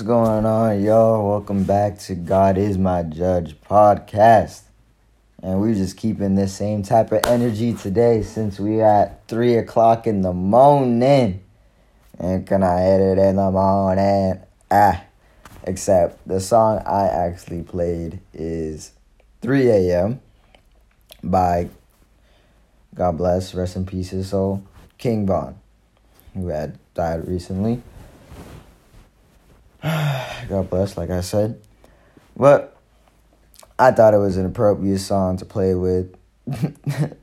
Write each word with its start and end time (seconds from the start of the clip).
What's 0.00 0.08
going 0.08 0.46
on, 0.46 0.82
y'all? 0.82 1.28
Welcome 1.28 1.64
back 1.64 1.98
to 1.98 2.14
God 2.14 2.56
is 2.56 2.78
My 2.78 3.02
Judge 3.02 3.54
podcast. 3.60 4.62
And 5.42 5.60
we're 5.60 5.74
just 5.74 5.98
keeping 5.98 6.36
this 6.36 6.56
same 6.56 6.82
type 6.82 7.12
of 7.12 7.20
energy 7.26 7.74
today 7.74 8.22
since 8.22 8.58
we 8.58 8.80
at 8.80 9.28
3 9.28 9.56
o'clock 9.56 10.06
in 10.06 10.22
the 10.22 10.32
morning. 10.32 11.42
And 12.18 12.46
can 12.46 12.62
I 12.62 12.80
hit 12.80 13.00
it 13.02 13.18
in 13.18 13.36
the 13.36 13.50
morning? 13.50 14.40
Ah. 14.70 15.04
Except 15.64 16.26
the 16.26 16.40
song 16.40 16.82
I 16.86 17.06
actually 17.06 17.62
played 17.62 18.20
is 18.32 18.92
3 19.42 19.68
a.m. 19.68 20.22
by 21.22 21.68
God 22.94 23.18
bless, 23.18 23.54
rest 23.54 23.76
in 23.76 23.84
peace 23.84 24.08
his 24.08 24.30
soul, 24.30 24.64
King 24.96 25.26
Von, 25.26 25.60
who 26.32 26.48
had 26.48 26.78
died 26.94 27.28
recently. 27.28 27.82
God 29.82 30.68
bless, 30.68 30.96
like 30.96 31.10
I 31.10 31.22
said. 31.22 31.60
But 32.36 32.76
I 33.78 33.92
thought 33.92 34.12
it 34.12 34.18
was 34.18 34.36
an 34.36 34.44
appropriate 34.44 34.98
song 34.98 35.38
to 35.38 35.44
play 35.44 35.74
with 35.74 36.14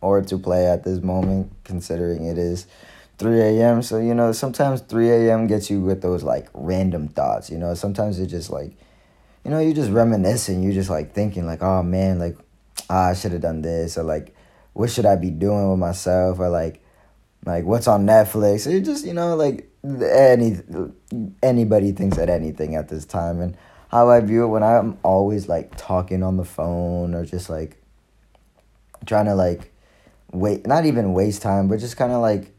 or 0.00 0.22
to 0.22 0.38
play 0.38 0.66
at 0.66 0.84
this 0.84 1.02
moment, 1.02 1.52
considering 1.64 2.26
it 2.26 2.38
is 2.38 2.66
3 3.18 3.40
a.m. 3.40 3.82
So, 3.82 3.98
you 3.98 4.14
know, 4.14 4.32
sometimes 4.32 4.80
3 4.82 5.10
a.m. 5.10 5.46
gets 5.46 5.70
you 5.70 5.80
with 5.80 6.02
those 6.02 6.22
like 6.22 6.48
random 6.54 7.08
thoughts, 7.08 7.50
you 7.50 7.58
know, 7.58 7.74
sometimes 7.74 8.18
it's 8.20 8.30
just 8.30 8.50
like, 8.50 8.72
you 9.44 9.50
know, 9.50 9.58
you're 9.58 9.74
just 9.74 9.90
reminiscing, 9.90 10.62
you're 10.62 10.72
just 10.72 10.90
like 10.90 11.14
thinking, 11.14 11.46
like, 11.46 11.62
oh 11.62 11.82
man, 11.82 12.18
like, 12.18 12.36
ah, 12.88 13.08
I 13.08 13.14
should 13.14 13.32
have 13.32 13.42
done 13.42 13.62
this, 13.62 13.98
or 13.98 14.04
like, 14.04 14.34
what 14.72 14.90
should 14.90 15.06
I 15.06 15.16
be 15.16 15.30
doing 15.30 15.70
with 15.70 15.78
myself, 15.78 16.38
or 16.38 16.48
like, 16.48 16.80
like 17.44 17.64
what's 17.64 17.88
on 17.88 18.06
Netflix, 18.06 18.66
or 18.66 18.80
just, 18.80 19.04
you 19.04 19.14
know, 19.14 19.36
like, 19.36 19.68
any 19.84 20.56
anybody 21.42 21.92
thinks 21.92 22.18
at 22.18 22.30
anything 22.30 22.74
at 22.74 22.88
this 22.88 23.04
time. 23.04 23.40
And 23.40 23.56
how 23.88 24.10
I 24.10 24.20
view 24.20 24.44
it 24.44 24.48
when 24.48 24.62
I'm 24.62 24.98
always 25.02 25.48
like 25.48 25.76
talking 25.76 26.22
on 26.22 26.36
the 26.36 26.44
phone 26.44 27.14
or 27.14 27.24
just 27.24 27.48
like 27.48 27.76
trying 29.06 29.26
to 29.26 29.34
like 29.34 29.72
wait 30.32 30.66
not 30.66 30.84
even 30.84 31.12
waste 31.12 31.42
time 31.42 31.68
but 31.68 31.78
just 31.78 31.96
kind 31.96 32.10
of 32.10 32.20
like 32.20 32.50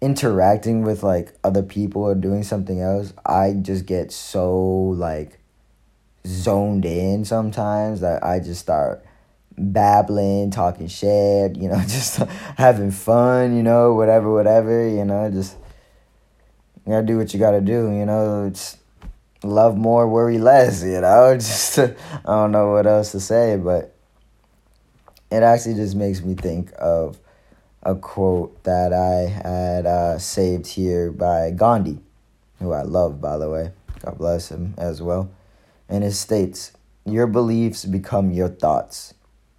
interacting 0.00 0.82
with 0.82 1.02
like 1.02 1.32
other 1.42 1.62
people 1.62 2.02
or 2.02 2.14
doing 2.14 2.44
something 2.44 2.80
else 2.80 3.12
I 3.26 3.54
just 3.54 3.86
get 3.86 4.12
so 4.12 4.60
like 4.60 5.40
zoned 6.26 6.84
in 6.84 7.24
sometimes 7.24 8.00
that 8.00 8.22
I 8.22 8.38
just 8.38 8.60
start 8.60 9.04
babbling, 9.58 10.50
talking 10.50 10.86
shit, 10.86 11.56
you 11.56 11.68
know, 11.68 11.80
just 11.82 12.18
having 12.56 12.90
fun, 12.90 13.56
you 13.56 13.62
know, 13.62 13.94
whatever, 13.94 14.32
whatever, 14.32 14.88
you 14.88 15.04
know, 15.04 15.30
just 15.30 15.56
you 16.86 16.92
gotta 16.92 17.06
do 17.06 17.16
what 17.16 17.32
you 17.32 17.38
gotta 17.38 17.60
do, 17.60 17.92
you 17.92 18.04
know. 18.04 18.46
It's 18.46 18.76
love 19.44 19.76
more, 19.76 20.08
worry 20.08 20.38
less, 20.38 20.82
you 20.82 21.00
know. 21.00 21.34
Just 21.38 21.78
I 21.78 21.94
don't 22.26 22.50
know 22.50 22.72
what 22.72 22.86
else 22.86 23.12
to 23.12 23.20
say, 23.20 23.56
but 23.56 23.94
it 25.30 25.42
actually 25.42 25.74
just 25.74 25.96
makes 25.96 26.22
me 26.22 26.34
think 26.34 26.72
of 26.78 27.18
a 27.82 27.94
quote 27.94 28.62
that 28.64 28.92
I 28.92 29.30
had 29.30 29.86
uh, 29.86 30.18
saved 30.18 30.66
here 30.66 31.10
by 31.10 31.50
Gandhi, 31.52 32.00
who 32.58 32.72
I 32.72 32.82
love, 32.82 33.20
by 33.20 33.38
the 33.38 33.48
way. 33.48 33.70
God 34.00 34.18
bless 34.18 34.50
him 34.50 34.74
as 34.76 35.00
well. 35.00 35.30
And 35.88 36.04
it 36.04 36.12
states, 36.12 36.72
Your 37.06 37.26
beliefs 37.26 37.84
become 37.84 38.30
your 38.30 38.48
thoughts. 38.48 39.14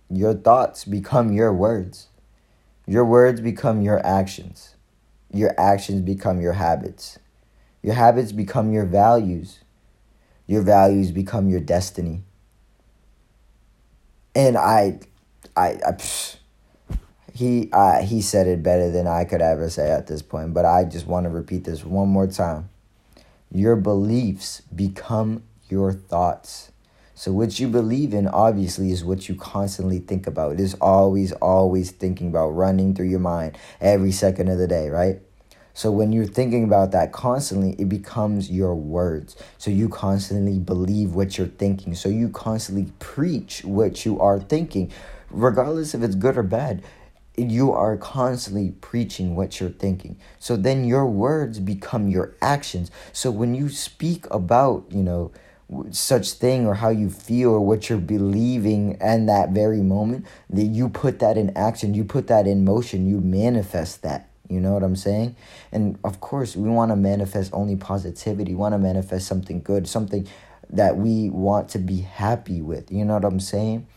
Your 0.09 0.33
thoughts 0.33 0.85
become 0.85 1.31
your 1.31 1.51
words. 1.53 2.07
Your 2.85 3.05
words 3.05 3.41
become 3.41 3.81
your 3.81 4.05
actions 4.05 4.72
your 5.33 5.59
actions 5.59 6.01
become 6.01 6.39
your 6.39 6.53
habits. 6.53 7.19
Your 7.81 7.95
habits 7.95 8.31
become 8.31 8.71
your 8.71 8.85
values. 8.85 9.59
Your 10.47 10.61
values 10.61 11.11
become 11.11 11.49
your 11.49 11.59
destiny. 11.59 12.23
And 14.35 14.57
I, 14.57 14.99
I, 15.57 15.79
I 15.85 15.91
psh, 15.93 16.37
he, 17.33 17.69
uh, 17.73 18.01
he 18.03 18.21
said 18.21 18.47
it 18.47 18.61
better 18.61 18.91
than 18.91 19.07
I 19.07 19.25
could 19.25 19.41
ever 19.41 19.69
say 19.69 19.89
at 19.89 20.07
this 20.07 20.21
point. 20.21 20.53
But 20.53 20.65
I 20.65 20.83
just 20.83 21.07
want 21.07 21.25
to 21.25 21.29
repeat 21.29 21.63
this 21.63 21.83
one 21.83 22.09
more 22.09 22.27
time. 22.27 22.69
Your 23.51 23.75
beliefs 23.75 24.61
become 24.75 25.43
your 25.67 25.93
thoughts. 25.93 26.71
So, 27.15 27.31
what 27.31 27.59
you 27.59 27.67
believe 27.67 28.11
in, 28.11 28.27
obviously, 28.27 28.91
is 28.91 29.05
what 29.05 29.29
you 29.29 29.35
constantly 29.35 29.99
think 29.99 30.25
about. 30.25 30.53
It 30.53 30.59
is 30.59 30.73
always, 30.75 31.31
always 31.33 31.91
thinking 31.91 32.29
about 32.29 32.49
running 32.49 32.95
through 32.95 33.07
your 33.07 33.19
mind 33.19 33.55
every 33.79 34.11
second 34.11 34.47
of 34.47 34.57
the 34.57 34.67
day, 34.67 34.89
right? 34.89 35.19
So, 35.75 35.91
when 35.91 36.11
you're 36.11 36.25
thinking 36.25 36.63
about 36.63 36.91
that 36.91 37.11
constantly, 37.11 37.75
it 37.77 37.87
becomes 37.87 38.49
your 38.49 38.73
words. 38.73 39.35
So, 39.59 39.69
you 39.69 39.89
constantly 39.89 40.57
believe 40.57 41.13
what 41.13 41.37
you're 41.37 41.47
thinking. 41.47 41.93
So, 41.93 42.09
you 42.09 42.29
constantly 42.29 42.91
preach 42.97 43.63
what 43.63 44.05
you 44.05 44.19
are 44.19 44.39
thinking, 44.39 44.91
regardless 45.29 45.93
if 45.93 46.01
it's 46.01 46.15
good 46.15 46.35
or 46.35 46.43
bad. 46.43 46.83
You 47.37 47.71
are 47.73 47.95
constantly 47.97 48.71
preaching 48.81 49.35
what 49.35 49.59
you're 49.59 49.69
thinking. 49.69 50.17
So, 50.39 50.55
then 50.57 50.83
your 50.83 51.05
words 51.05 51.59
become 51.59 52.07
your 52.07 52.33
actions. 52.41 52.89
So, 53.11 53.29
when 53.29 53.53
you 53.53 53.69
speak 53.69 54.25
about, 54.31 54.85
you 54.89 55.03
know, 55.03 55.31
such 55.91 56.31
thing 56.31 56.65
or 56.65 56.73
how 56.75 56.89
you 56.89 57.09
feel 57.09 57.51
or 57.51 57.59
what 57.59 57.89
you're 57.89 57.97
believing 57.97 58.97
in 59.01 59.25
that 59.27 59.49
very 59.49 59.81
moment 59.81 60.25
that 60.49 60.63
you 60.63 60.89
put 60.89 61.19
that 61.19 61.37
in 61.37 61.55
action 61.57 61.93
you 61.93 62.03
put 62.03 62.27
that 62.27 62.47
in 62.47 62.65
motion 62.65 63.07
you 63.07 63.19
manifest 63.21 64.01
that. 64.01 64.29
You 64.49 64.59
know 64.59 64.73
what 64.73 64.83
i'm 64.83 64.95
saying? 64.95 65.35
And 65.71 65.97
of 66.03 66.19
course 66.19 66.55
we 66.55 66.69
want 66.69 66.91
to 66.91 66.95
manifest 66.95 67.51
only 67.53 67.75
positivity. 67.75 68.51
We 68.51 68.57
want 68.57 68.73
to 68.73 68.79
manifest 68.79 69.27
something 69.27 69.61
good 69.61 69.87
something 69.87 70.27
that 70.69 70.97
we 70.97 71.29
want 71.29 71.69
to 71.69 71.79
be 71.79 72.01
happy 72.01 72.61
with. 72.61 72.91
You 72.91 73.05
know 73.05 73.13
what 73.15 73.25
i'm 73.25 73.39
saying? 73.39 73.87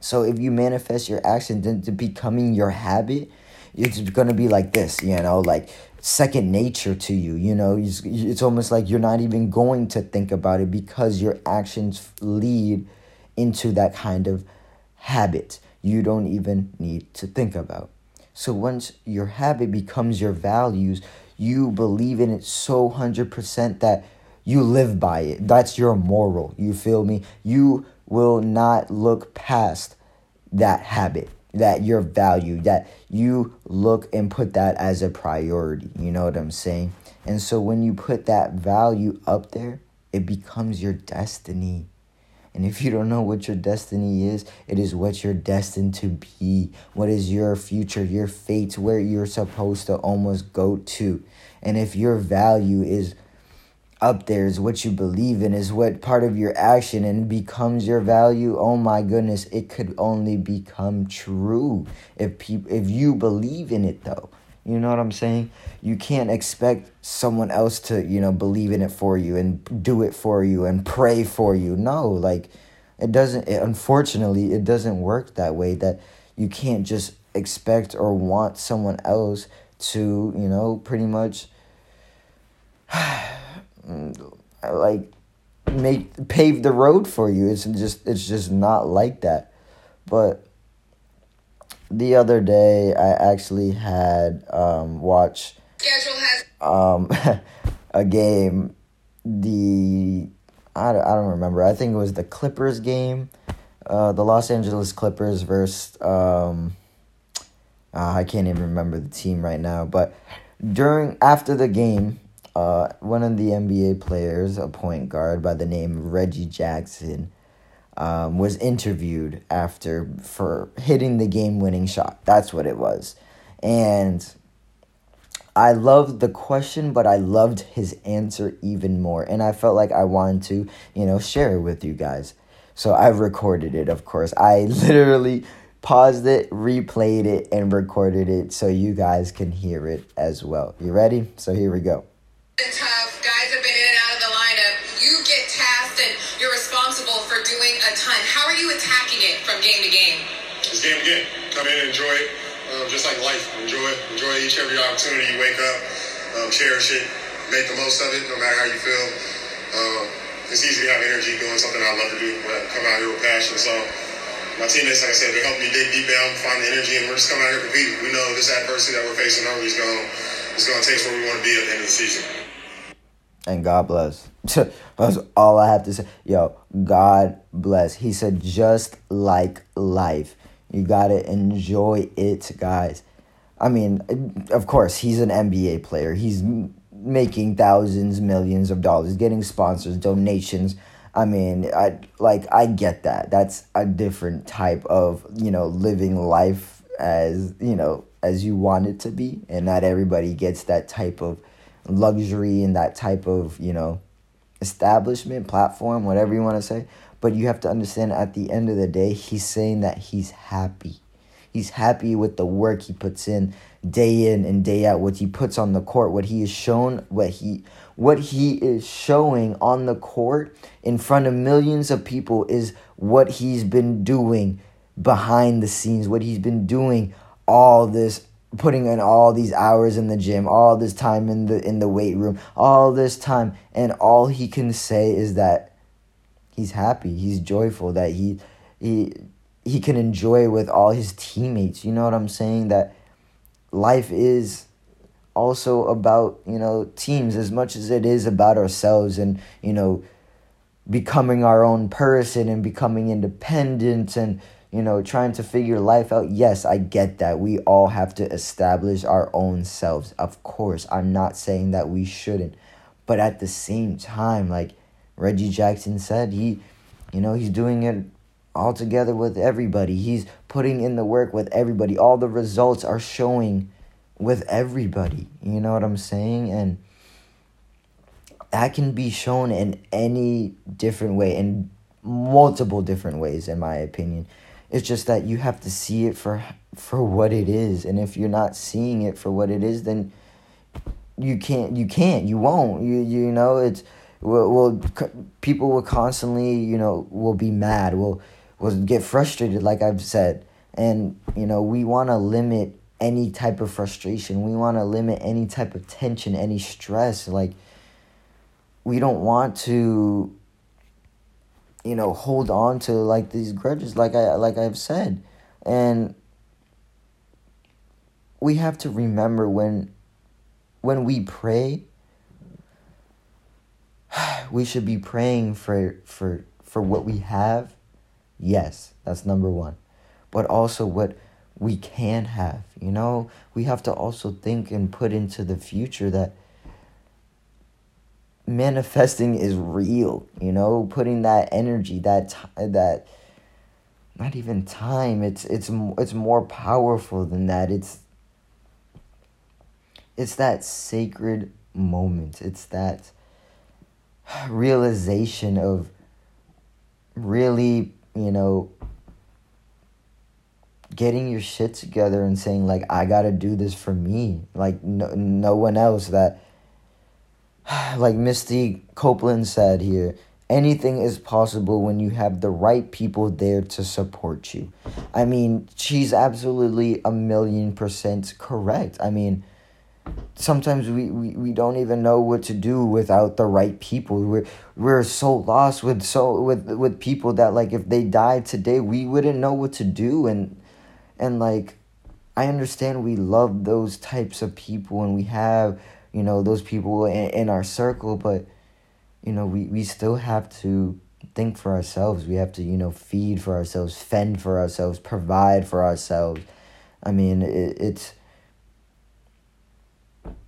So 0.00 0.22
if 0.22 0.38
you 0.38 0.50
manifest 0.50 1.08
your 1.08 1.26
actions 1.26 1.66
into 1.66 1.92
becoming 1.92 2.54
your 2.54 2.70
habit 2.70 3.30
it's 3.76 4.00
going 4.00 4.28
to 4.28 4.34
be 4.34 4.48
like 4.48 4.72
this 4.72 5.02
you 5.02 5.16
know 5.16 5.40
like 5.40 5.68
second 6.04 6.52
nature 6.52 6.94
to 6.94 7.14
you. 7.14 7.34
You 7.34 7.54
know, 7.54 7.78
it's, 7.78 8.42
almost 8.42 8.70
like 8.70 8.90
you're 8.90 8.98
not 8.98 9.20
even 9.20 9.48
going 9.48 9.88
to 9.88 10.02
think 10.02 10.30
about 10.30 10.60
it 10.60 10.70
because 10.70 11.22
your 11.22 11.38
actions 11.46 12.10
lead 12.20 12.86
into 13.38 13.72
that 13.72 13.94
kind 13.94 14.26
of 14.26 14.44
habit 14.96 15.60
you 15.80 16.02
don't 16.02 16.26
even 16.26 16.72
need 16.78 17.12
to 17.14 17.26
think 17.26 17.54
about. 17.54 17.90
So 18.34 18.52
once 18.52 18.92
your 19.06 19.26
habit 19.26 19.70
becomes 19.70 20.20
your 20.20 20.32
values, 20.32 21.00
you 21.38 21.70
believe 21.70 22.20
in 22.20 22.30
it 22.30 22.44
so 22.44 22.90
100% 22.90 23.80
that 23.80 24.04
you 24.44 24.62
live 24.62 25.00
by 25.00 25.20
it. 25.20 25.48
That's 25.48 25.78
your 25.78 25.94
moral. 25.94 26.54
You 26.58 26.74
feel 26.74 27.04
me? 27.04 27.22
You 27.42 27.86
will 28.06 28.42
not 28.42 28.90
look 28.90 29.34
past 29.34 29.96
that 30.52 30.80
habit 30.80 31.30
that 31.54 31.82
your 31.82 32.00
value, 32.00 32.60
that 32.62 32.88
you 33.08 33.54
look 33.64 34.12
and 34.12 34.30
put 34.30 34.54
that 34.54 34.76
as 34.76 35.02
a 35.02 35.08
priority. 35.08 35.90
You 35.98 36.12
know 36.12 36.24
what 36.24 36.36
I'm 36.36 36.50
saying? 36.50 36.92
And 37.26 37.40
so 37.40 37.60
when 37.60 37.82
you 37.82 37.94
put 37.94 38.26
that 38.26 38.52
value 38.52 39.20
up 39.26 39.52
there, 39.52 39.80
it 40.12 40.26
becomes 40.26 40.82
your 40.82 40.92
destiny. 40.92 41.86
And 42.54 42.64
if 42.64 42.82
you 42.82 42.90
don't 42.90 43.08
know 43.08 43.22
what 43.22 43.48
your 43.48 43.56
destiny 43.56 44.28
is, 44.28 44.44
it 44.68 44.78
is 44.78 44.94
what 44.94 45.24
you're 45.24 45.34
destined 45.34 45.94
to 45.94 46.06
be. 46.08 46.70
What 46.92 47.08
is 47.08 47.32
your 47.32 47.56
future, 47.56 48.04
your 48.04 48.28
fate, 48.28 48.78
where 48.78 49.00
you're 49.00 49.26
supposed 49.26 49.86
to 49.86 49.96
almost 49.96 50.52
go 50.52 50.76
to. 50.76 51.24
And 51.62 51.76
if 51.76 51.96
your 51.96 52.16
value 52.16 52.82
is 52.82 53.16
up 54.04 54.26
there 54.26 54.44
is 54.44 54.60
what 54.60 54.84
you 54.84 54.90
believe 54.90 55.40
in 55.40 55.54
is 55.54 55.72
what 55.72 56.02
part 56.02 56.22
of 56.24 56.36
your 56.36 56.52
action 56.58 57.04
and 57.04 57.26
becomes 57.26 57.86
your 57.86 58.00
value. 58.00 58.58
Oh 58.58 58.76
my 58.76 59.00
goodness 59.00 59.46
it 59.46 59.70
could 59.70 59.94
only 59.96 60.36
become 60.36 61.06
true 61.06 61.86
if 62.16 62.36
people 62.38 62.70
if 62.70 62.90
you 62.90 63.14
believe 63.14 63.72
in 63.72 63.82
it 63.82 64.04
though. 64.04 64.28
You 64.66 64.78
know 64.78 64.90
what 64.90 64.98
i'm 64.98 65.12
saying? 65.12 65.50
You 65.80 65.96
can't 65.96 66.30
expect 66.30 66.90
someone 67.00 67.50
else 67.50 67.80
to 67.88 68.04
you 68.04 68.20
know 68.20 68.30
believe 68.30 68.72
in 68.72 68.82
it 68.82 68.92
for 68.92 69.16
you 69.16 69.36
and 69.36 69.82
do 69.82 70.02
it 70.02 70.14
for 70.14 70.44
you 70.44 70.66
and 70.66 70.84
pray 70.84 71.24
for 71.24 71.56
you. 71.56 71.74
No 71.74 72.06
like 72.06 72.50
it 72.98 73.10
doesn't 73.10 73.48
it, 73.48 73.62
unfortunately 73.62 74.52
it 74.52 74.64
doesn't 74.64 75.00
work 75.00 75.34
that 75.36 75.54
way 75.54 75.74
that 75.76 75.98
you 76.36 76.48
can't 76.48 76.86
just 76.86 77.14
expect 77.34 77.94
or 77.94 78.12
want 78.12 78.58
someone 78.58 78.98
else 79.02 79.48
to 79.78 80.30
you 80.36 80.48
know 80.48 80.76
pretty 80.84 81.06
much 81.06 81.46
like 84.62 85.12
make 85.70 86.28
pave 86.28 86.62
the 86.62 86.72
road 86.72 87.08
for 87.08 87.30
you. 87.30 87.48
It's 87.48 87.64
just 87.64 88.06
it's 88.06 88.26
just 88.26 88.50
not 88.50 88.86
like 88.86 89.22
that. 89.22 89.52
But 90.06 90.46
the 91.90 92.16
other 92.16 92.40
day 92.40 92.94
I 92.94 93.32
actually 93.32 93.72
had 93.72 94.44
um 94.50 95.00
watch 95.00 95.54
um 96.60 97.10
a 97.94 98.04
game 98.04 98.74
the 99.24 100.28
I 100.76 100.92
don't, 100.92 101.02
I 101.02 101.14
don't 101.14 101.30
remember. 101.30 101.62
I 101.62 101.74
think 101.74 101.94
it 101.94 101.96
was 101.96 102.14
the 102.14 102.24
Clippers 102.24 102.80
game. 102.80 103.30
Uh, 103.86 104.12
the 104.12 104.24
Los 104.24 104.50
Angeles 104.50 104.92
Clippers 104.92 105.42
versus 105.42 106.00
um, 106.00 106.74
uh, 107.92 108.12
I 108.12 108.24
can't 108.24 108.48
even 108.48 108.62
remember 108.62 108.98
the 108.98 109.10
team 109.10 109.42
right 109.42 109.60
now. 109.60 109.84
But 109.84 110.14
during 110.72 111.16
after 111.22 111.54
the 111.54 111.68
game, 111.68 112.18
uh, 112.54 112.88
one 113.00 113.22
of 113.22 113.36
the 113.36 113.50
NBA 113.50 114.00
players, 114.00 114.58
a 114.58 114.68
point 114.68 115.08
guard 115.08 115.42
by 115.42 115.54
the 115.54 115.66
name 115.66 115.98
of 115.98 116.12
Reggie 116.12 116.46
Jackson, 116.46 117.32
um, 117.96 118.38
was 118.38 118.56
interviewed 118.58 119.42
after 119.50 120.08
for 120.22 120.70
hitting 120.78 121.18
the 121.18 121.26
game 121.26 121.60
winning 121.60 121.86
shot. 121.86 122.24
That's 122.24 122.52
what 122.52 122.66
it 122.66 122.76
was. 122.76 123.16
And 123.62 124.24
I 125.56 125.72
loved 125.72 126.20
the 126.20 126.28
question, 126.28 126.92
but 126.92 127.06
I 127.06 127.16
loved 127.16 127.60
his 127.60 127.96
answer 128.04 128.56
even 128.62 129.00
more. 129.00 129.22
And 129.22 129.42
I 129.42 129.52
felt 129.52 129.76
like 129.76 129.92
I 129.92 130.04
wanted 130.04 130.42
to, 130.44 130.68
you 130.94 131.06
know, 131.06 131.18
share 131.18 131.56
it 131.56 131.60
with 131.60 131.84
you 131.84 131.92
guys. 131.92 132.34
So 132.74 132.92
I 132.92 133.08
recorded 133.08 133.74
it, 133.74 133.88
of 133.88 134.04
course. 134.04 134.34
I 134.36 134.60
literally 134.64 135.44
paused 135.80 136.26
it, 136.26 136.50
replayed 136.50 137.26
it, 137.26 137.48
and 137.52 137.72
recorded 137.72 138.28
it 138.28 138.52
so 138.52 138.66
you 138.66 138.94
guys 138.94 139.30
can 139.30 139.52
hear 139.52 139.86
it 139.86 140.04
as 140.16 140.42
well. 140.42 140.74
You 140.80 140.92
ready? 140.92 141.30
So 141.36 141.54
here 141.54 141.72
we 141.72 141.80
go. 141.80 142.04
Tough. 142.54 143.18
Guys 143.18 143.50
have 143.50 143.66
been 143.66 143.74
in 143.74 143.86
and 143.90 143.98
out 144.06 144.12
of 144.14 144.20
the 144.22 144.30
lineup. 144.30 144.74
You 145.02 145.10
get 145.26 145.50
tasked 145.50 145.98
and 145.98 146.14
you're 146.38 146.54
responsible 146.54 147.18
for 147.26 147.42
doing 147.42 147.74
a 147.82 147.90
ton. 147.98 148.14
How 148.30 148.46
are 148.46 148.54
you 148.54 148.70
attacking 148.70 149.26
it 149.26 149.42
from 149.42 149.58
game 149.58 149.82
to 149.82 149.90
game? 149.90 150.22
It's 150.62 150.78
game 150.78 150.94
to 150.94 151.02
game. 151.02 151.26
Come 151.50 151.66
in 151.66 151.74
and 151.82 151.90
enjoy 151.90 152.14
it. 152.14 152.30
Um, 152.70 152.86
just 152.94 153.10
like 153.10 153.18
life. 153.26 153.42
Enjoy 153.58 153.82
it. 153.82 153.98
Enjoy 154.14 154.30
each 154.38 154.54
every 154.62 154.78
opportunity 154.78 155.34
you 155.34 155.42
wake 155.42 155.58
up. 155.58 155.78
Um, 156.38 156.54
cherish 156.54 156.94
it. 156.94 157.02
Make 157.50 157.66
the 157.66 157.74
most 157.74 157.98
of 157.98 158.14
it, 158.14 158.22
no 158.30 158.38
matter 158.38 158.54
how 158.54 158.70
you 158.70 158.78
feel. 158.78 159.06
Um, 159.74 160.06
it's 160.54 160.62
easy 160.62 160.86
to 160.86 160.94
have 160.94 161.02
energy 161.02 161.34
doing 161.42 161.58
something 161.58 161.82
I 161.82 161.90
love 161.98 162.14
to 162.14 162.22
do. 162.22 162.38
But 162.46 162.70
come 162.70 162.86
out 162.86 163.02
here 163.02 163.10
with 163.10 163.22
passion. 163.26 163.58
So 163.58 163.74
my 164.62 164.70
teammates, 164.70 165.02
like 165.02 165.10
I 165.10 165.18
said, 165.18 165.34
they 165.34 165.42
help 165.42 165.58
me 165.58 165.74
dig 165.74 165.90
deep 165.90 166.06
down, 166.06 166.38
find 166.38 166.62
the 166.62 166.70
energy, 166.70 167.02
and 167.02 167.10
we're 167.10 167.18
just 167.18 167.34
coming 167.34 167.50
out 167.50 167.50
here 167.50 167.66
competing. 167.66 167.98
We 167.98 168.14
know 168.14 168.22
this 168.38 168.46
adversity 168.46 168.94
that 168.94 169.02
we're 169.10 169.18
facing 169.18 169.42
early 169.50 169.66
is 169.66 169.74
going 169.74 170.06
is 170.54 170.70
going 170.70 170.78
to 170.78 170.86
take 170.86 171.02
us 171.02 171.04
where 171.10 171.18
we 171.18 171.26
want 171.26 171.42
to 171.42 171.46
be 171.46 171.50
at 171.58 171.66
the 171.66 171.82
end 171.82 171.82
of 171.82 171.90
the 171.90 171.98
season. 171.98 172.43
And 173.46 173.62
God 173.62 173.88
bless. 173.88 174.28
That's 174.96 175.18
all 175.36 175.58
I 175.58 175.70
have 175.70 175.84
to 175.84 175.92
say. 175.92 176.06
Yo, 176.24 176.56
God 176.84 177.40
bless. 177.52 177.94
He 177.94 178.12
said, 178.12 178.42
just 178.42 178.96
like 179.10 179.62
life. 179.76 180.36
You 180.70 180.82
got 180.82 181.08
to 181.08 181.30
enjoy 181.30 182.10
it, 182.16 182.50
guys. 182.58 183.02
I 183.60 183.68
mean, 183.68 184.46
of 184.50 184.66
course, 184.66 184.98
he's 184.98 185.20
an 185.20 185.28
NBA 185.28 185.82
player. 185.82 186.14
He's 186.14 186.42
making 186.90 187.56
thousands, 187.56 188.20
millions 188.20 188.70
of 188.70 188.80
dollars, 188.80 189.16
getting 189.16 189.42
sponsors, 189.42 189.96
donations. 189.96 190.76
I 191.14 191.26
mean, 191.26 191.70
I 191.74 192.00
like 192.18 192.52
I 192.52 192.66
get 192.66 193.04
that. 193.04 193.30
That's 193.30 193.66
a 193.74 193.86
different 193.86 194.46
type 194.46 194.84
of, 194.86 195.24
you 195.34 195.50
know, 195.50 195.66
living 195.66 196.16
life 196.16 196.82
as, 196.98 197.54
you 197.60 197.76
know, 197.76 198.04
as 198.22 198.44
you 198.44 198.56
want 198.56 198.86
it 198.86 199.00
to 199.00 199.10
be, 199.10 199.42
and 199.48 199.66
not 199.66 199.84
everybody 199.84 200.34
gets 200.34 200.64
that 200.64 200.88
type 200.88 201.20
of 201.22 201.38
luxury 201.88 202.62
and 202.62 202.76
that 202.76 202.94
type 202.94 203.26
of, 203.26 203.58
you 203.60 203.72
know, 203.72 204.00
establishment, 204.60 205.46
platform, 205.46 206.04
whatever 206.04 206.34
you 206.34 206.42
want 206.42 206.56
to 206.56 206.62
say. 206.62 206.86
But 207.20 207.34
you 207.34 207.46
have 207.46 207.60
to 207.60 207.70
understand 207.70 208.12
at 208.12 208.34
the 208.34 208.50
end 208.50 208.68
of 208.68 208.76
the 208.76 208.86
day, 208.86 209.12
he's 209.12 209.44
saying 209.44 209.80
that 209.80 209.98
he's 209.98 210.30
happy. 210.30 210.96
He's 211.52 211.70
happy 211.70 212.16
with 212.16 212.36
the 212.36 212.44
work 212.44 212.82
he 212.82 212.92
puts 212.92 213.28
in 213.28 213.54
day 213.88 214.32
in 214.32 214.44
and 214.44 214.64
day 214.64 214.86
out, 214.86 215.00
what 215.00 215.16
he 215.16 215.26
puts 215.26 215.56
on 215.58 215.72
the 215.72 215.80
court, 215.80 216.10
what 216.10 216.24
he 216.24 216.42
is 216.42 216.50
shown, 216.50 217.06
what 217.08 217.30
he 217.30 217.62
what 217.96 218.18
he 218.18 218.54
is 218.54 218.84
showing 218.84 219.54
on 219.60 219.86
the 219.86 219.94
court 219.94 220.56
in 220.82 220.98
front 220.98 221.26
of 221.26 221.34
millions 221.34 221.92
of 221.92 222.04
people 222.04 222.44
is 222.46 222.74
what 222.96 223.30
he's 223.30 223.62
been 223.62 224.02
doing 224.02 224.60
behind 225.00 225.62
the 225.62 225.68
scenes, 225.68 226.08
what 226.08 226.22
he's 226.22 226.40
been 226.40 226.66
doing 226.66 227.14
all 227.46 227.86
this 227.86 228.26
putting 228.56 228.86
in 228.86 229.00
all 229.00 229.32
these 229.32 229.52
hours 229.52 229.96
in 229.96 230.08
the 230.08 230.16
gym, 230.16 230.48
all 230.48 230.76
this 230.76 230.92
time 230.92 231.28
in 231.28 231.46
the 231.46 231.66
in 231.66 231.78
the 231.78 231.88
weight 231.88 232.16
room, 232.16 232.38
all 232.56 232.92
this 232.92 233.16
time 233.16 233.54
and 233.74 233.92
all 233.92 234.26
he 234.26 234.48
can 234.48 234.72
say 234.72 235.14
is 235.14 235.34
that 235.34 235.76
he's 236.54 236.72
happy, 236.72 237.14
he's 237.16 237.40
joyful 237.40 237.92
that 237.92 238.12
he 238.12 238.38
he 238.80 239.12
he 239.64 239.80
can 239.80 239.96
enjoy 239.96 240.48
with 240.48 240.68
all 240.68 240.90
his 240.90 241.12
teammates. 241.16 241.84
You 241.84 241.92
know 241.92 242.04
what 242.04 242.14
I'm 242.14 242.28
saying 242.28 242.68
that 242.68 242.94
life 243.72 244.10
is 244.10 244.66
also 245.34 245.86
about, 245.86 246.40
you 246.46 246.58
know, 246.58 246.90
teams 246.96 247.36
as 247.36 247.50
much 247.50 247.76
as 247.76 247.90
it 247.90 248.06
is 248.06 248.26
about 248.26 248.56
ourselves 248.56 249.18
and, 249.18 249.40
you 249.62 249.72
know, 249.72 250.04
becoming 250.88 251.42
our 251.44 251.64
own 251.64 251.88
person 251.88 252.48
and 252.48 252.62
becoming 252.62 253.10
independent 253.10 254.16
and 254.16 254.40
you 254.74 254.82
know, 254.82 255.00
trying 255.02 255.30
to 255.30 255.44
figure 255.44 255.78
life 255.78 256.12
out. 256.12 256.32
Yes, 256.32 256.64
I 256.64 256.78
get 256.78 257.18
that. 257.18 257.38
We 257.38 257.60
all 257.60 257.86
have 257.86 258.12
to 258.16 258.24
establish 258.24 259.04
our 259.04 259.30
own 259.32 259.64
selves. 259.64 260.10
Of 260.18 260.42
course, 260.42 260.84
I'm 260.90 261.12
not 261.12 261.36
saying 261.36 261.70
that 261.70 261.88
we 261.88 262.04
shouldn't. 262.04 262.56
But 263.06 263.20
at 263.20 263.38
the 263.38 263.46
same 263.46 263.98
time, 263.98 264.48
like 264.48 264.72
Reggie 265.16 265.50
Jackson 265.50 266.00
said, 266.00 266.32
he, 266.32 266.58
you 267.12 267.20
know, 267.20 267.34
he's 267.34 267.50
doing 267.50 267.84
it 267.84 268.04
all 268.52 268.72
together 268.72 269.14
with 269.14 269.38
everybody. 269.38 269.94
He's 269.94 270.26
putting 270.48 270.80
in 270.80 270.96
the 270.96 271.04
work 271.04 271.32
with 271.32 271.48
everybody. 271.52 271.96
All 271.96 272.16
the 272.16 272.26
results 272.26 272.82
are 272.82 272.98
showing 272.98 273.70
with 274.18 274.42
everybody. 274.48 275.28
You 275.40 275.60
know 275.60 275.72
what 275.72 275.84
I'm 275.84 275.96
saying? 275.96 276.50
And 276.50 276.78
that 278.50 278.74
can 278.74 278.90
be 278.90 279.10
shown 279.10 279.52
in 279.52 279.80
any 279.92 280.56
different 280.76 281.14
way, 281.14 281.36
in 281.36 281.70
multiple 282.02 282.82
different 282.82 283.18
ways, 283.18 283.46
in 283.46 283.60
my 283.60 283.76
opinion. 283.76 284.26
It's 284.74 284.88
just 284.88 285.06
that 285.06 285.22
you 285.22 285.36
have 285.36 285.60
to 285.60 285.70
see 285.70 286.06
it 286.06 286.16
for 286.16 286.42
for 286.74 287.00
what 287.00 287.32
it 287.32 287.48
is, 287.48 287.84
and 287.84 287.96
if 287.96 288.16
you're 288.16 288.28
not 288.28 288.56
seeing 288.56 289.02
it 289.02 289.16
for 289.16 289.30
what 289.30 289.48
it 289.48 289.62
is, 289.62 289.84
then 289.84 290.10
you 291.16 291.38
can't. 291.38 291.76
You 291.76 291.86
can't. 291.86 292.24
You 292.24 292.38
won't. 292.38 292.82
You 292.82 292.96
you 292.96 293.30
know 293.30 293.58
it's. 293.58 293.84
Will 294.20 294.82
people 295.42 295.70
will 295.70 295.82
constantly 295.82 296.56
you 296.56 296.76
know 296.76 297.06
will 297.10 297.34
be 297.34 297.52
mad. 297.52 297.94
Will 297.94 298.20
will 298.58 298.74
get 298.84 299.04
frustrated, 299.04 299.62
like 299.62 299.80
I've 299.80 300.02
said, 300.02 300.44
and 300.74 301.20
you 301.36 301.46
know 301.46 301.62
we 301.62 301.84
want 301.84 302.08
to 302.08 302.16
limit 302.16 302.76
any 303.00 303.30
type 303.30 303.60
of 303.60 303.70
frustration. 303.70 304.42
We 304.42 304.56
want 304.56 304.76
to 304.76 304.82
limit 304.82 305.20
any 305.22 305.46
type 305.46 305.76
of 305.76 305.86
tension, 305.86 306.34
any 306.34 306.58
stress. 306.58 307.28
Like 307.28 307.52
we 308.82 308.98
don't 308.98 309.20
want 309.20 309.54
to 309.68 310.34
you 311.84 311.94
know 311.94 312.12
hold 312.12 312.50
on 312.50 312.78
to 312.80 312.92
like 312.92 313.30
these 313.30 313.52
grudges 313.52 313.96
like 313.96 314.14
i 314.14 314.34
like 314.34 314.58
i've 314.58 314.78
said. 314.78 315.22
And 315.66 316.14
we 318.40 318.56
have 318.56 318.76
to 318.78 318.90
remember 318.90 319.48
when 319.48 319.92
when 320.80 321.04
we 321.04 321.20
pray 321.20 321.84
we 324.50 324.64
should 324.64 324.84
be 324.84 324.98
praying 324.98 325.54
for 325.54 325.96
for 326.04 326.44
for 326.62 326.82
what 326.82 327.04
we 327.04 327.18
have. 327.18 327.74
Yes 328.38 328.94
that's 329.04 329.24
number 329.24 329.48
1 329.48 329.76
but 330.30 330.44
also 330.46 330.86
what 330.86 331.16
we 331.58 331.76
can 331.76 332.24
have 332.24 332.64
you 332.80 332.90
know? 332.90 333.30
We 333.54 333.64
have 333.64 333.82
to 333.84 333.92
also 333.92 334.32
think 334.32 334.70
and 334.70 334.92
put 334.92 335.12
into 335.12 335.44
the 335.44 335.56
future 335.56 336.10
that 336.10 336.34
manifesting 338.46 339.34
is 339.34 339.54
real 339.54 340.26
you 340.40 340.52
know? 340.52 340.86
Putting 340.90 341.22
that 341.22 341.48
energy 341.52 341.98
that 342.00 342.36
that 342.56 343.06
not 344.18 344.36
even 344.36 344.64
time 344.64 345.22
it's 345.22 345.44
it's 345.44 345.70
it's 345.98 346.14
more 346.14 346.42
powerful 346.42 347.24
than 347.24 347.46
that. 347.46 347.70
It's 347.70 347.98
it's 350.16 350.36
that 350.36 350.64
sacred 350.64 351.52
moment. 351.74 352.40
It's 352.40 352.64
that 352.66 353.10
realization 354.48 355.58
of 355.58 355.88
really 357.14 357.92
you 358.14 358.30
know 358.30 358.70
getting 360.94 361.28
your 361.28 361.40
shit 361.40 361.74
together 361.74 362.22
and 362.22 362.38
saying 362.38 362.66
like 362.66 362.84
I 362.88 363.04
got 363.04 363.22
to 363.22 363.32
do 363.32 363.56
this 363.56 363.74
for 363.74 363.92
me. 363.92 364.42
Like 364.54 364.82
no 364.82 365.08
no 365.14 365.56
one 365.56 365.76
else 365.76 366.08
that 366.08 366.40
like 367.96 368.14
Misty 368.14 368.84
Copeland 368.94 369.46
said 369.46 369.80
here, 369.80 370.14
anything 370.50 371.00
is 371.00 371.18
possible 371.18 371.82
when 371.82 372.00
you 372.00 372.10
have 372.10 372.40
the 372.40 372.50
right 372.50 372.90
people 372.90 373.30
there 373.30 373.62
to 373.62 373.84
support 373.84 374.54
you. 374.54 374.72
I 375.14 375.24
mean, 375.24 375.68
she's 375.74 376.12
absolutely 376.12 377.00
a 377.04 377.10
million 377.10 377.72
percent 377.72 378.34
correct. 378.38 378.98
I 379.00 379.10
mean, 379.10 379.44
sometimes 380.34 380.88
we, 380.88 381.10
we, 381.10 381.30
we 381.30 381.52
don't 381.52 381.76
even 381.76 382.02
know 382.02 382.20
what 382.20 382.42
to 382.44 382.54
do 382.54 382.84
without 382.84 383.36
the 383.36 383.46
right 383.46 383.78
people. 383.80 384.22
We're 384.22 384.46
we're 384.76 385.02
so 385.02 385.34
lost 385.34 385.82
with 385.82 386.02
so 386.02 386.40
with 386.42 386.68
with 386.68 387.00
people 387.00 387.32
that 387.34 387.54
like 387.54 387.72
if 387.72 387.88
they 387.88 388.04
died 388.04 388.44
today, 388.46 388.80
we 388.80 389.06
wouldn't 389.06 389.38
know 389.38 389.52
what 389.52 389.72
to 389.74 389.84
do 389.84 390.26
and 390.26 390.60
and 391.18 391.38
like 391.38 391.78
I 392.36 392.48
understand 392.48 393.04
we 393.04 393.16
love 393.16 393.64
those 393.64 393.96
types 393.96 394.42
of 394.42 394.56
people 394.56 395.04
and 395.04 395.14
we 395.14 395.22
have 395.24 395.80
you 396.14 396.22
know 396.22 396.42
those 396.42 396.62
people 396.62 397.04
in, 397.06 397.30
in 397.30 397.48
our 397.48 397.64
circle 397.64 398.16
but 398.16 398.46
you 399.22 399.32
know 399.32 399.46
we, 399.46 399.64
we 399.66 399.84
still 399.84 400.16
have 400.16 400.48
to 400.60 400.98
think 401.34 401.58
for 401.58 401.72
ourselves 401.72 402.26
we 402.26 402.36
have 402.36 402.52
to 402.52 402.62
you 402.62 402.76
know 402.76 402.90
feed 402.90 403.42
for 403.42 403.54
ourselves 403.54 404.00
fend 404.00 404.40
for 404.40 404.58
ourselves 404.58 404.98
provide 404.98 405.66
for 405.66 405.84
ourselves 405.84 406.40
i 407.02 407.10
mean 407.10 407.42
it, 407.42 407.76
it's 407.80 408.14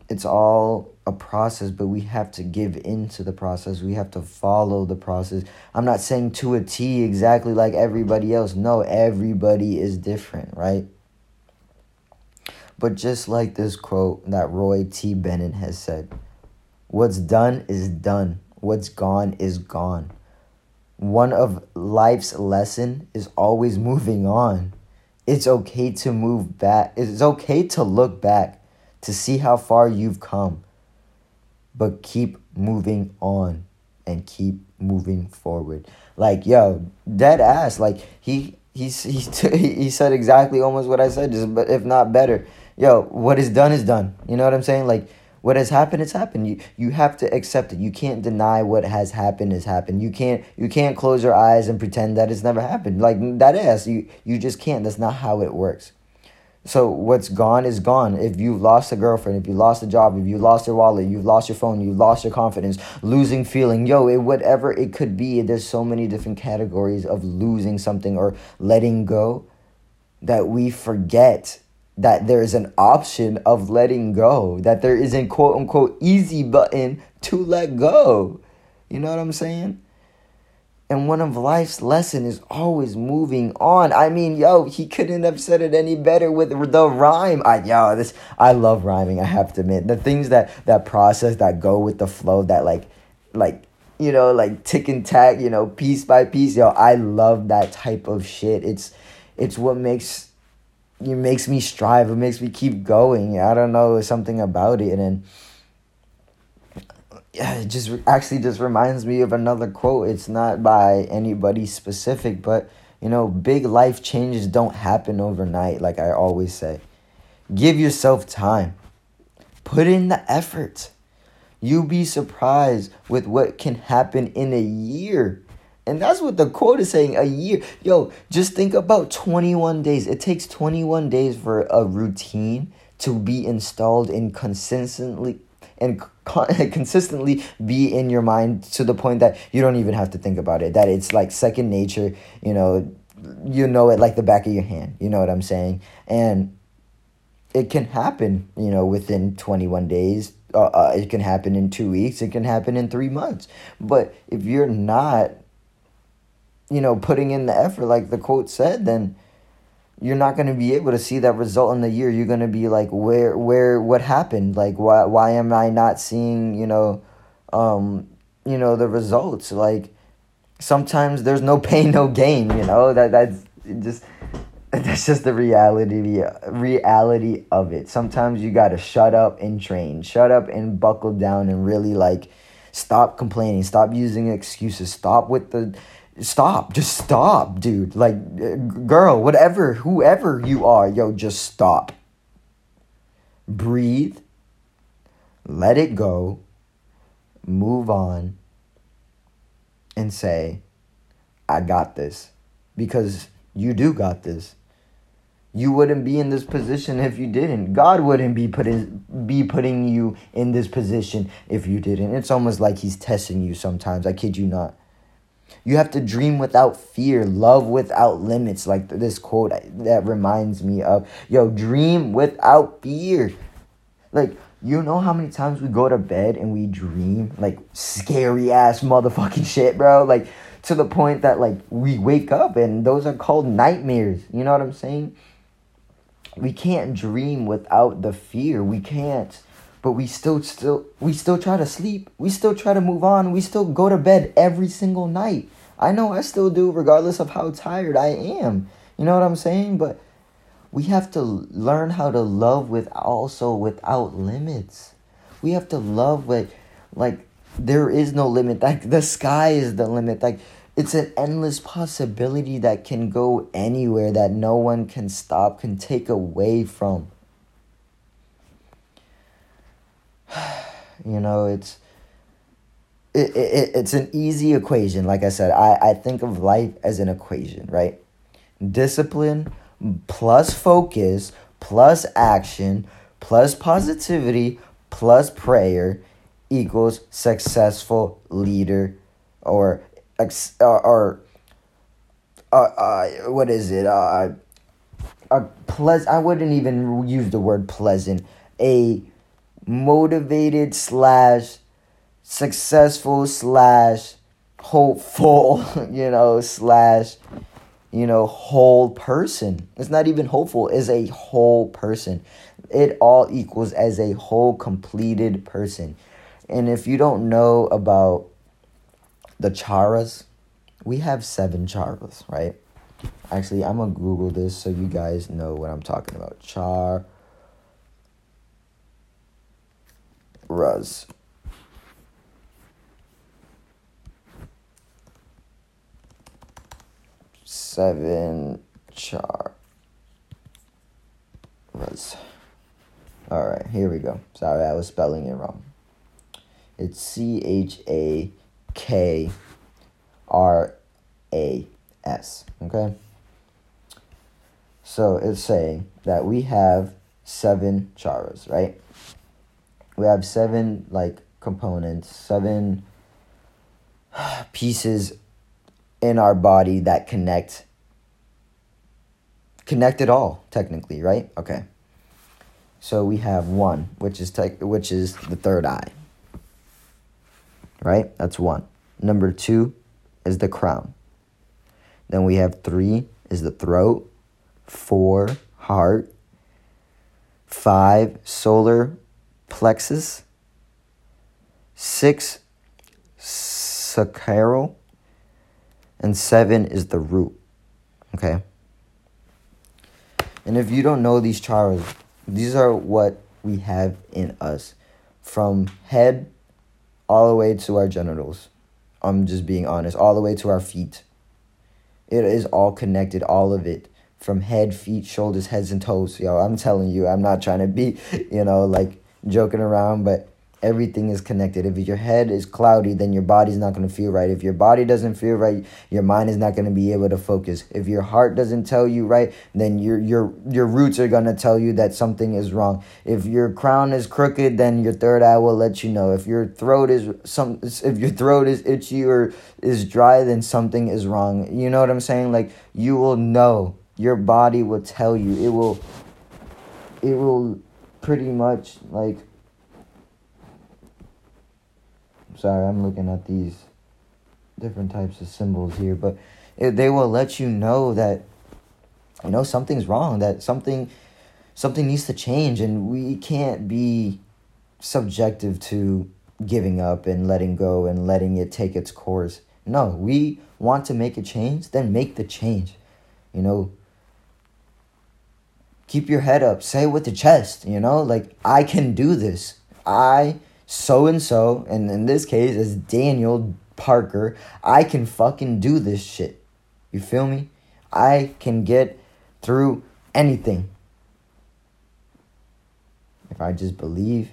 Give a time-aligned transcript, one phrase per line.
[0.08, 3.82] it's all a process, but we have to give into the process.
[3.82, 5.44] We have to follow the process.
[5.75, 8.54] I'm not saying to a T exactly like everybody else.
[8.54, 10.87] No, everybody is different, right?
[12.78, 15.14] But just like this quote that Roy T.
[15.14, 16.12] Bennett has said,
[16.88, 18.40] what's done is done.
[18.56, 20.12] What's gone is gone.
[20.97, 24.75] One of life's lesson is always moving on.
[25.26, 26.92] It's okay to move back.
[26.97, 28.62] It's okay to look back
[29.02, 30.64] to see how far you've come.
[31.75, 33.66] But keep moving on
[34.06, 35.88] and keep moving forward.
[36.16, 37.78] Like, yo, dead ass.
[37.78, 39.21] Like, he he, he,
[39.59, 42.47] he said exactly almost what I said, just, but if not better.
[42.76, 44.14] Yo, what is done is done.
[44.28, 44.87] You know what I'm saying?
[44.87, 45.09] Like,
[45.40, 48.85] what has happened it's happened you you have to accept it you can't deny what
[48.85, 52.42] has happened has happened you can't you can't close your eyes and pretend that it's
[52.42, 55.92] never happened like that is you you just can't that's not how it works
[56.66, 58.18] so what's gone is gone.
[58.18, 61.06] If you've lost a girlfriend, if you lost a job, if you lost your wallet,
[61.06, 65.16] you've lost your phone, you've lost your confidence, losing feeling, yo, it, whatever it could
[65.16, 69.47] be, there's so many different categories of losing something or letting go
[70.21, 71.61] that we forget
[71.96, 76.42] that there is an option of letting go, that there is a quote unquote easy
[76.42, 78.40] button to let go.
[78.88, 79.82] You know what I'm saying?
[80.88, 83.92] And one of life's lesson is always moving on.
[83.92, 87.42] I mean, yo, he couldn't have said it any better with the rhyme.
[87.44, 89.88] I yo, this I love rhyming, I have to admit.
[89.88, 92.88] The things that that process that go with the flow that like
[93.32, 93.64] like
[93.98, 96.56] you know, like tick and tack, you know, piece by piece.
[96.56, 98.62] Yo, I love that type of shit.
[98.62, 98.92] It's
[99.36, 100.30] it's what makes
[101.00, 102.10] it makes me strive.
[102.10, 103.38] It makes me keep going.
[103.40, 105.24] I don't know something about it, and
[107.32, 110.08] yeah, it just actually just reminds me of another quote.
[110.08, 115.80] It's not by anybody specific, but you know, big life changes don't happen overnight.
[115.82, 116.80] Like I always say,
[117.54, 118.74] give yourself time.
[119.64, 120.90] Put in the effort.
[121.60, 125.42] You'll be surprised with what can happen in a year.
[125.87, 127.62] And that's what the quote is saying a year.
[127.83, 130.07] Yo, just think about 21 days.
[130.07, 135.38] It takes 21 days for a routine to be installed and consistently
[135.78, 136.02] and
[136.73, 140.38] consistently be in your mind to the point that you don't even have to think
[140.38, 140.75] about it.
[140.75, 142.93] That it's like second nature, you know,
[143.45, 144.97] you know it like the back of your hand.
[145.00, 145.83] You know what I'm saying?
[146.09, 146.57] And
[147.55, 150.33] it can happen, you know, within 21 days.
[150.52, 152.23] Uh, uh, it can happen in two weeks.
[152.23, 153.49] It can happen in three months.
[153.81, 155.33] But if you're not
[156.70, 159.16] you know, putting in the effort, like the quote said, then
[160.00, 162.11] you're not going to be able to see that result in the year.
[162.11, 164.56] You're going to be like, where, where, what happened?
[164.56, 167.02] Like, why, why am I not seeing, you know,
[167.52, 168.08] um,
[168.44, 169.52] you know, the results?
[169.52, 169.94] Like,
[170.58, 172.56] sometimes there's no pain, no gain.
[172.56, 173.44] You know that that's
[173.80, 174.04] just
[174.70, 177.88] that's just the reality reality of it.
[177.88, 181.94] Sometimes you got to shut up and train, shut up and buckle down, and really
[181.94, 182.30] like
[182.73, 185.75] stop complaining, stop using excuses, stop with the
[186.20, 187.94] stop just stop dude.
[187.94, 191.92] Like girl whatever whoever you are yo just stop.
[193.49, 194.18] Breathe.
[195.46, 196.40] Let it go.
[197.46, 198.37] Move on
[199.96, 200.62] and say
[201.49, 202.30] i got this.
[202.76, 204.56] Because you do got this.
[205.54, 207.73] You wouldn't be in this position if you didn't.
[207.73, 212.14] God wouldn't be putting be putting you in this position if you didn't.
[212.14, 214.06] It's almost like he's testing you sometimes.
[214.06, 214.76] I kid you not
[215.64, 218.66] you have to dream without fear, love without limits.
[218.66, 223.32] Like this quote that reminds me of, yo, dream without fear.
[224.12, 228.52] Like, you know how many times we go to bed and we dream like scary
[228.52, 230.04] ass motherfucking shit, bro?
[230.04, 230.28] Like,
[230.66, 234.22] to the point that like we wake up and those are called nightmares.
[234.32, 235.16] You know what I'm saying?
[236.36, 238.64] We can't dream without the fear.
[238.64, 239.40] We can't
[239.87, 242.11] but we still still we still try to sleep.
[242.19, 243.31] We still try to move on.
[243.31, 245.49] We still go to bed every single night.
[245.78, 248.69] I know i still do regardless of how tired i am.
[248.99, 249.78] You know what i'm saying?
[249.78, 250.00] But
[250.73, 254.95] we have to learn how to love with also without limits.
[255.40, 256.52] We have to love with
[256.97, 257.21] like
[257.57, 258.62] there is no limit.
[258.62, 260.21] Like the sky is the limit.
[260.21, 260.40] Like
[260.75, 266.09] it's an endless possibility that can go anywhere that no one can stop can take
[266.09, 267.12] away from
[271.06, 271.78] you know, it's
[273.14, 275.04] it, it, it's an easy equation.
[275.04, 277.98] Like I said, I, I think of life as an equation, right?
[278.70, 279.52] Discipline
[280.06, 282.86] plus focus plus action
[283.20, 284.58] plus positivity
[284.90, 286.00] plus prayer
[286.50, 288.96] equals successful leader
[289.42, 289.82] or
[290.18, 291.20] or, or
[292.52, 293.86] uh, uh, what is it?
[293.86, 294.30] Uh,
[295.30, 298.25] a pleas- I wouldn't even use the word pleasant.
[298.60, 299.02] A
[299.66, 301.58] motivated slash
[302.23, 304.14] successful slash
[304.61, 307.16] hopeful, you know, slash,
[307.90, 309.68] you know, whole person.
[309.76, 312.25] It's not even hopeful, it's a whole person.
[312.70, 315.96] It all equals as a whole completed person.
[316.49, 318.26] And if you don't know about
[319.38, 320.25] the charas,
[320.85, 322.54] we have seven charas, right?
[323.30, 326.40] Actually, I'm gonna Google this so you guys know what I'm talking about.
[326.40, 327.04] Char
[330.48, 331.06] Ras.
[337.44, 338.62] Seven
[338.94, 339.52] char
[341.74, 342.16] Ras.
[343.30, 344.20] Alright, here we go.
[344.34, 345.62] Sorry, I was spelling it wrong.
[346.78, 348.30] It's C H A
[348.74, 349.30] K
[350.28, 350.74] R
[351.32, 351.66] A
[352.04, 352.44] S.
[352.62, 352.94] Okay?
[354.84, 358.80] So it's saying that we have seven charas, right?
[359.96, 362.82] We have seven like components, seven
[364.52, 365.14] pieces
[366.00, 367.64] in our body that connect
[369.64, 371.30] connect it all technically, right?
[371.36, 371.64] Okay.
[372.80, 375.88] So we have one, which is te- which is the third eye.
[377.82, 378.16] Right?
[378.18, 378.66] That's one.
[379.00, 379.74] Number 2
[380.24, 380.94] is the crown.
[382.08, 384.10] Then we have 3 is the throat,
[384.66, 386.12] 4 heart,
[387.46, 388.96] 5 solar
[389.48, 390.22] plexus,
[391.74, 392.38] 6
[393.16, 394.78] sacral,
[396.00, 397.38] and 7 is the root.
[398.14, 398.42] Okay?
[400.44, 404.74] And if you don't know these charas, these are what we have in us
[405.22, 406.30] from head
[407.09, 408.48] all the way to our genitals.
[409.02, 411.02] I'm just being honest, all the way to our feet.
[412.09, 413.88] It is all connected, all of it.
[414.18, 416.18] From head, feet, shoulders, heads, and toes.
[416.18, 417.98] Yo, I'm telling you, I'm not trying to be,
[418.32, 420.28] you know, like joking around, but
[420.62, 421.66] everything is connected.
[421.66, 424.30] If your head is cloudy, then your body's not going to feel right.
[424.30, 427.18] If your body doesn't feel right, your mind is not going to be able to
[427.18, 427.64] focus.
[427.70, 431.34] If your heart doesn't tell you right, then your your your roots are going to
[431.34, 432.82] tell you that something is wrong.
[433.04, 436.12] If your crown is crooked, then your third eye will let you know.
[436.12, 440.88] If your throat is some if your throat is itchy or is dry, then something
[440.88, 441.56] is wrong.
[441.56, 442.32] You know what I'm saying?
[442.32, 443.76] Like you will know.
[443.98, 445.42] Your body will tell you.
[445.42, 445.78] It will
[447.02, 447.60] it will
[448.07, 449.19] pretty much like
[452.37, 453.64] sorry, I'm looking at these
[454.61, 456.16] different types of symbols here, but
[456.57, 458.23] it, they will let you know that
[459.25, 460.88] you know something's wrong, that something
[461.57, 464.21] something needs to change, and we can't be
[464.79, 466.09] subjective to
[466.47, 469.40] giving up and letting go and letting it take its course.
[469.66, 472.75] No, we want to make a change, then make the change.
[473.33, 473.73] You know,
[475.87, 479.14] keep your head up, say it with the chest, you know, like I can do
[479.14, 479.61] this.
[479.85, 484.37] I so and so, and in this case, is Daniel Parker.
[484.64, 486.42] I can fucking do this shit.
[486.90, 487.49] You feel me?
[487.92, 488.99] I can get
[489.42, 490.68] through anything.
[493.31, 494.31] If I just believe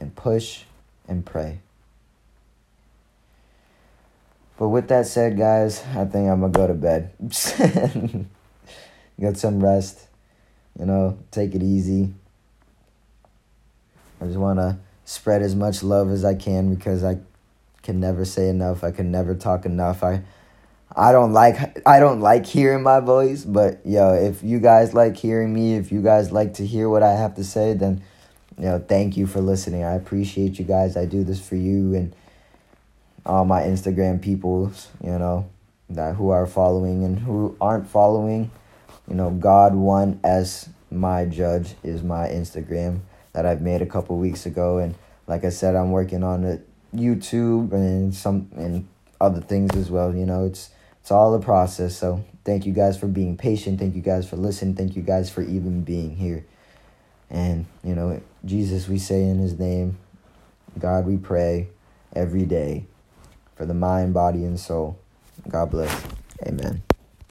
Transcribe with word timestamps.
and 0.00 0.14
push 0.16 0.64
and 1.06 1.24
pray. 1.24 1.60
But 4.56 4.68
with 4.68 4.88
that 4.88 5.06
said, 5.06 5.36
guys, 5.36 5.82
I 5.94 6.04
think 6.04 6.28
I'm 6.28 6.40
gonna 6.40 6.52
go 6.52 6.66
to 6.66 6.74
bed. 6.74 7.10
Get 9.20 9.36
some 9.36 9.62
rest. 9.62 10.08
You 10.78 10.86
know, 10.86 11.18
take 11.30 11.54
it 11.54 11.62
easy. 11.62 12.12
I 14.20 14.26
just 14.26 14.38
wanna 14.38 14.78
spread 15.04 15.42
as 15.42 15.54
much 15.54 15.82
love 15.82 16.10
as 16.10 16.24
I 16.24 16.34
can 16.34 16.74
because 16.74 17.04
I 17.04 17.18
can 17.82 18.00
never 18.00 18.24
say 18.24 18.48
enough. 18.48 18.82
I 18.82 18.90
can 18.90 19.10
never 19.10 19.34
talk 19.34 19.66
enough. 19.66 20.02
I 20.02 20.22
I 20.96 21.12
don't 21.12 21.32
like 21.32 21.86
I 21.86 21.98
don't 21.98 22.20
like 22.20 22.46
hearing 22.46 22.82
my 22.82 23.00
voice, 23.00 23.44
but 23.44 23.80
yo, 23.84 24.14
if 24.14 24.42
you 24.42 24.60
guys 24.60 24.94
like 24.94 25.16
hearing 25.16 25.52
me, 25.52 25.74
if 25.74 25.90
you 25.90 26.00
guys 26.02 26.30
like 26.30 26.54
to 26.54 26.66
hear 26.66 26.88
what 26.88 27.02
I 27.02 27.12
have 27.12 27.34
to 27.36 27.44
say, 27.44 27.74
then 27.74 28.02
you 28.58 28.64
know, 28.64 28.78
thank 28.78 29.16
you 29.16 29.26
for 29.26 29.40
listening. 29.40 29.82
I 29.82 29.94
appreciate 29.94 30.58
you 30.58 30.64
guys. 30.64 30.96
I 30.96 31.06
do 31.06 31.24
this 31.24 31.46
for 31.46 31.56
you 31.56 31.94
and 31.94 32.14
all 33.26 33.44
my 33.44 33.62
Instagram 33.62 34.22
people, 34.22 34.72
you 35.02 35.18
know, 35.18 35.48
that 35.90 36.14
who 36.14 36.30
are 36.30 36.46
following 36.46 37.04
and 37.04 37.18
who 37.18 37.56
aren't 37.60 37.88
following. 37.88 38.50
You 39.08 39.14
know, 39.14 39.30
God 39.30 39.74
one 39.74 40.20
as 40.24 40.68
my 40.90 41.24
judge 41.24 41.74
is 41.82 42.02
my 42.02 42.28
Instagram 42.28 43.00
that 43.32 43.44
I've 43.44 43.60
made 43.60 43.82
a 43.82 43.86
couple 43.86 44.16
weeks 44.16 44.46
ago, 44.46 44.78
and 44.78 44.94
like 45.26 45.44
I 45.44 45.50
said, 45.50 45.74
I'm 45.74 45.90
working 45.90 46.22
on 46.22 46.44
it 46.44 46.66
YouTube 46.94 47.72
and 47.72 48.14
some 48.14 48.48
and 48.56 48.86
other 49.20 49.40
things 49.40 49.74
as 49.76 49.90
well. 49.90 50.14
You 50.14 50.26
know, 50.26 50.46
it's 50.46 50.70
it's 51.00 51.10
all 51.10 51.34
a 51.34 51.40
process. 51.40 51.96
So 51.96 52.24
thank 52.44 52.64
you 52.66 52.72
guys 52.72 52.98
for 52.98 53.06
being 53.06 53.36
patient. 53.36 53.78
Thank 53.78 53.94
you 53.94 54.02
guys 54.02 54.28
for 54.28 54.36
listening. 54.36 54.74
Thank 54.74 54.96
you 54.96 55.02
guys 55.02 55.30
for 55.30 55.42
even 55.42 55.82
being 55.82 56.16
here. 56.16 56.46
And 57.30 57.66
you 57.82 57.94
know, 57.94 58.20
Jesus, 58.44 58.88
we 58.88 58.98
say 58.98 59.22
in 59.24 59.38
His 59.38 59.58
name, 59.58 59.98
God, 60.78 61.06
we 61.06 61.16
pray 61.16 61.68
every 62.14 62.44
day 62.44 62.86
for 63.56 63.66
the 63.66 63.74
mind, 63.74 64.14
body, 64.14 64.44
and 64.44 64.58
soul. 64.58 64.98
God 65.48 65.70
bless. 65.70 66.04
Amen. 66.46 66.82